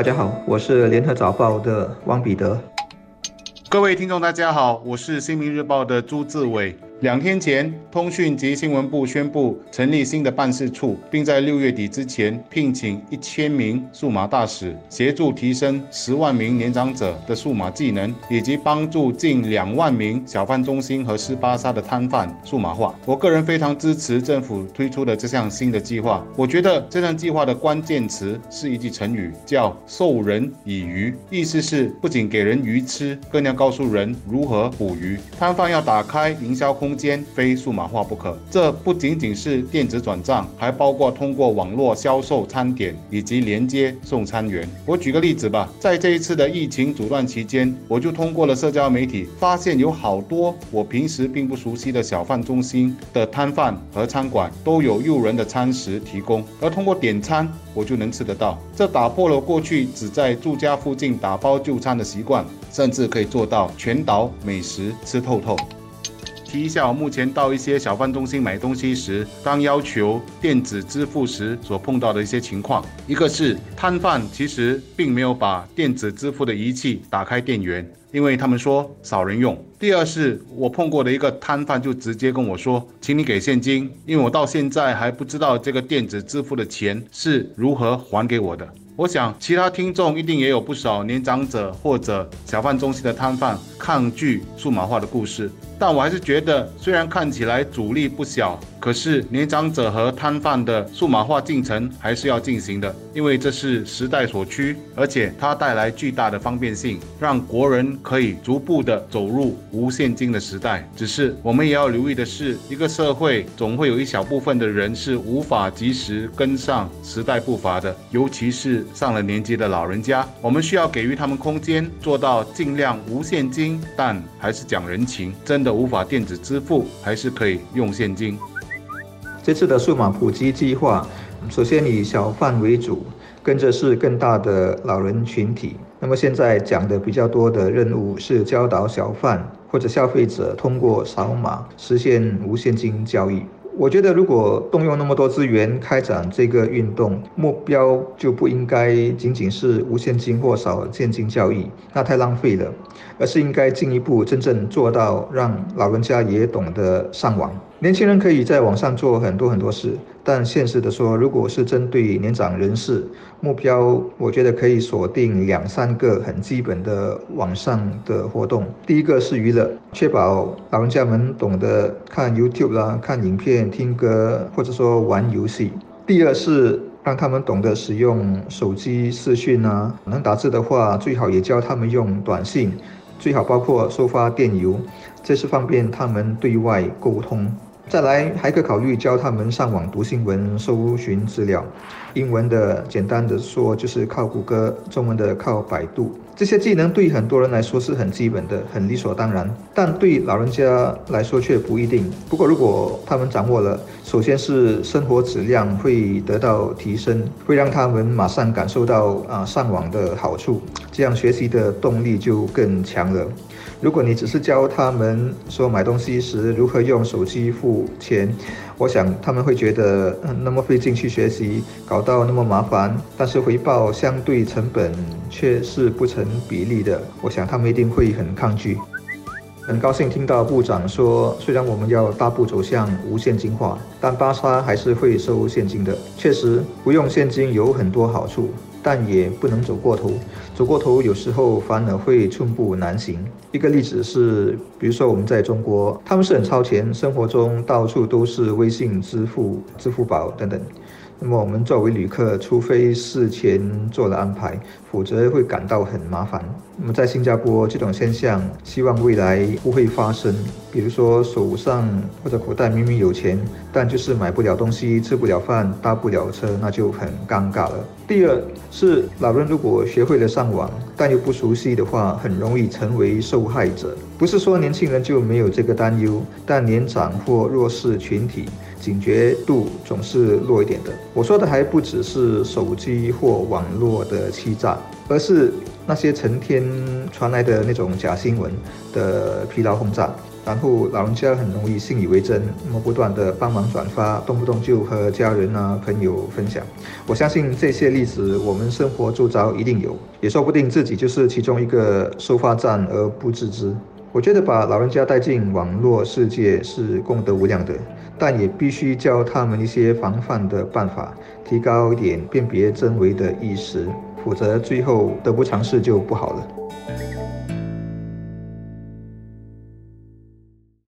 [0.00, 2.58] 大家好，我是联合早报的汪彼得。
[3.68, 6.74] 各位听众，大家好，我是新民日报的朱志伟。
[7.00, 22.94] 两天前，通讯及新闻部宣布成立新的办事处，并在六月底之前聘请一千名数码大使，协助提升十万名年长者的数码技能，以及帮助近两万名小贩中心和斯巴沙的摊贩数码化。
[23.06, 26.22] 我个人非常支持政府推出的这项新的计划。
[26.36, 35.18] 我觉得这项计划的关键词是一句成语，叫“授人以渔”，意思是不仅给人鱼吃，更要告诉人如何捕鱼。
[35.38, 36.89] 摊贩要打开营销空。
[36.90, 44.68] 空间非数码化不可，这不仅仅是电子转账，还包括通过网络销售餐点以及连接送餐员。
[44.84, 58.58] 我举个例子吧，在这一次的疫情阻断期间，我就通过了社交媒体，发现有好多我平时并不熟悉的小贩中心的摊贩和餐馆都有诱人的餐食提供，而通过点餐，我就能吃得到。
[58.74, 65.56] 这打破了过去只在住家附近打包就餐的习惯，甚至可以做到全岛美食吃透透。
[66.50, 72.84] 提一下，我目前到一些小贩中心买东西时，当要求电子支付时所碰到的一些情况。
[73.06, 79.56] 一个是摊贩其实并没有把电子支付的仪器打开电源，因为他们说少人用。
[79.78, 88.68] 第二是我碰过的一个摊贩就直接跟我说，请你给现金，因为我到现在还不知道这个电子支付的钱是如何还给我的。
[89.00, 98.60] 我想，其他听众一定也有不少年长者或者小贩中心的摊贩抗拒数码化的故事，但我还是觉得，虽然看起来阻力不小。
[98.78, 110.88] 可是，年长者和摊贩的数码化进程还是要进行的，因为这是时代所趋，而且它带来巨大的方便性，让国人可以逐步的走入无现金的时代。
[110.96, 125.32] 只是我们也要留意的是，一个社会总会有一小部分的人是无法及时跟上时代步伐的，尤其是上了年纪的老人家，我们需要给予他们空间，做到尽量无现金，但还是讲人情。
[125.44, 128.38] 真的无法电子支付，还是可以用现金。
[129.42, 131.06] 这次的数码普及计划，
[131.48, 133.04] 首先以小贩为主，
[133.42, 135.76] 跟着是更大的老人群体。
[135.98, 143.42] 那么现在讲的比较多的任务是教导小贩或者消费者通过扫码实现无现金交易。
[143.80, 152.70] 我觉得，如果动用那么多资源开展这个运动，目标就不应该仅仅是无现金或少现金交易，那太浪费了，
[153.18, 157.50] 而是应该进一步真正做到让老人家也懂得上网。
[157.82, 163.02] 年轻人可以在网上做很多很多事，但现实的说，如果是针对年长人士，
[163.40, 168.66] 目标我觉得可以锁定两三个很基本的网上的活动。
[168.86, 175.72] 第一个是娱乐，确保老人家们懂得看 YouTube 啦、看影片、听歌，或者说玩游戏。
[176.06, 182.74] 第二是让他们懂得使用手机视讯啊，能打字的话，最好也教他们用短信，
[183.18, 184.78] 最好包括收发电邮，
[185.22, 187.50] 这是方便他们对外沟通。
[187.90, 191.66] 再来，还可考虑教他们上网读新闻、搜寻资料。
[192.14, 196.14] 英文的简单的说就是靠谷歌，中文的靠百度。
[196.40, 202.10] 这些技能对很多人来说是很基本的、很理所当然，但对老人家来说却不一定。
[202.30, 213.26] 不过如果他们掌握了，首先是生活质量会得到提升，会让他们马上感受到啊上网的好处，这样学习的动力就更强了。
[213.82, 218.34] 如果你只是教他们说买东西时如何用手机付钱，
[218.80, 224.90] 我想他们会觉得那么费劲去学习，搞到那么麻烦，但是回报相对成本
[225.28, 226.98] 却是不成比例的。
[227.20, 228.78] 我想他们一定会很抗拒。
[229.66, 235.94] 很高兴听到部长说，虽然我们要大步走向无现金化，但巴沙还是会收现金的。
[236.16, 238.48] 确实，不用现金有很多好处。
[238.82, 240.12] 但也不能走过头，
[240.54, 243.18] 走过头有时候反而会寸步难行。
[243.52, 250.60] 一个例子是，比如说我们在中国，他们是很超前，生活中到处都是微信支付、支付宝等等。
[251.22, 253.60] 那么我们作为旅客，除非事前
[253.90, 254.58] 做了安排，
[254.90, 256.42] 否则会感到很麻烦。
[256.78, 260.34] 那么在新加坡，这种现象希望未来不会发生。
[260.72, 261.88] 比如说手上
[262.22, 263.38] 或者口袋明明有钱，
[263.72, 267.84] 但就是买不了东西、吃不了饭、搭不了车，那就很尴尬了。
[268.06, 268.40] 第二
[268.70, 273.96] 是老人如果学会了上网，但又不熟悉的话，很容易成为受害者。
[274.18, 278.46] 不是说年轻人就没有这个担忧，但年长或弱势群体。
[278.80, 280.90] 警觉度总是弱一点的。
[281.12, 285.52] 我说的还不只是手机或网络的欺诈，而是
[285.86, 286.64] 那些成天
[287.12, 288.50] 传来的那种假新闻
[288.94, 290.10] 的疲劳轰炸。
[290.44, 296.62] 然后老人家很容易信以为真，那么不断的帮忙转发，动不动就和家人啊朋友分享。
[297.06, 303.74] 我相信这些例子我们生活周遭一定有，也说不定自己就是其中一个收发站而不自知。
[304.12, 307.74] 我觉得把老人家带进网络世界是功德无量的，
[308.18, 311.14] 但也必须教他们一些防范的办法，
[311.44, 313.86] 提高一点辨别真伪的意识，
[314.24, 316.48] 否则最后得不偿失就不好了。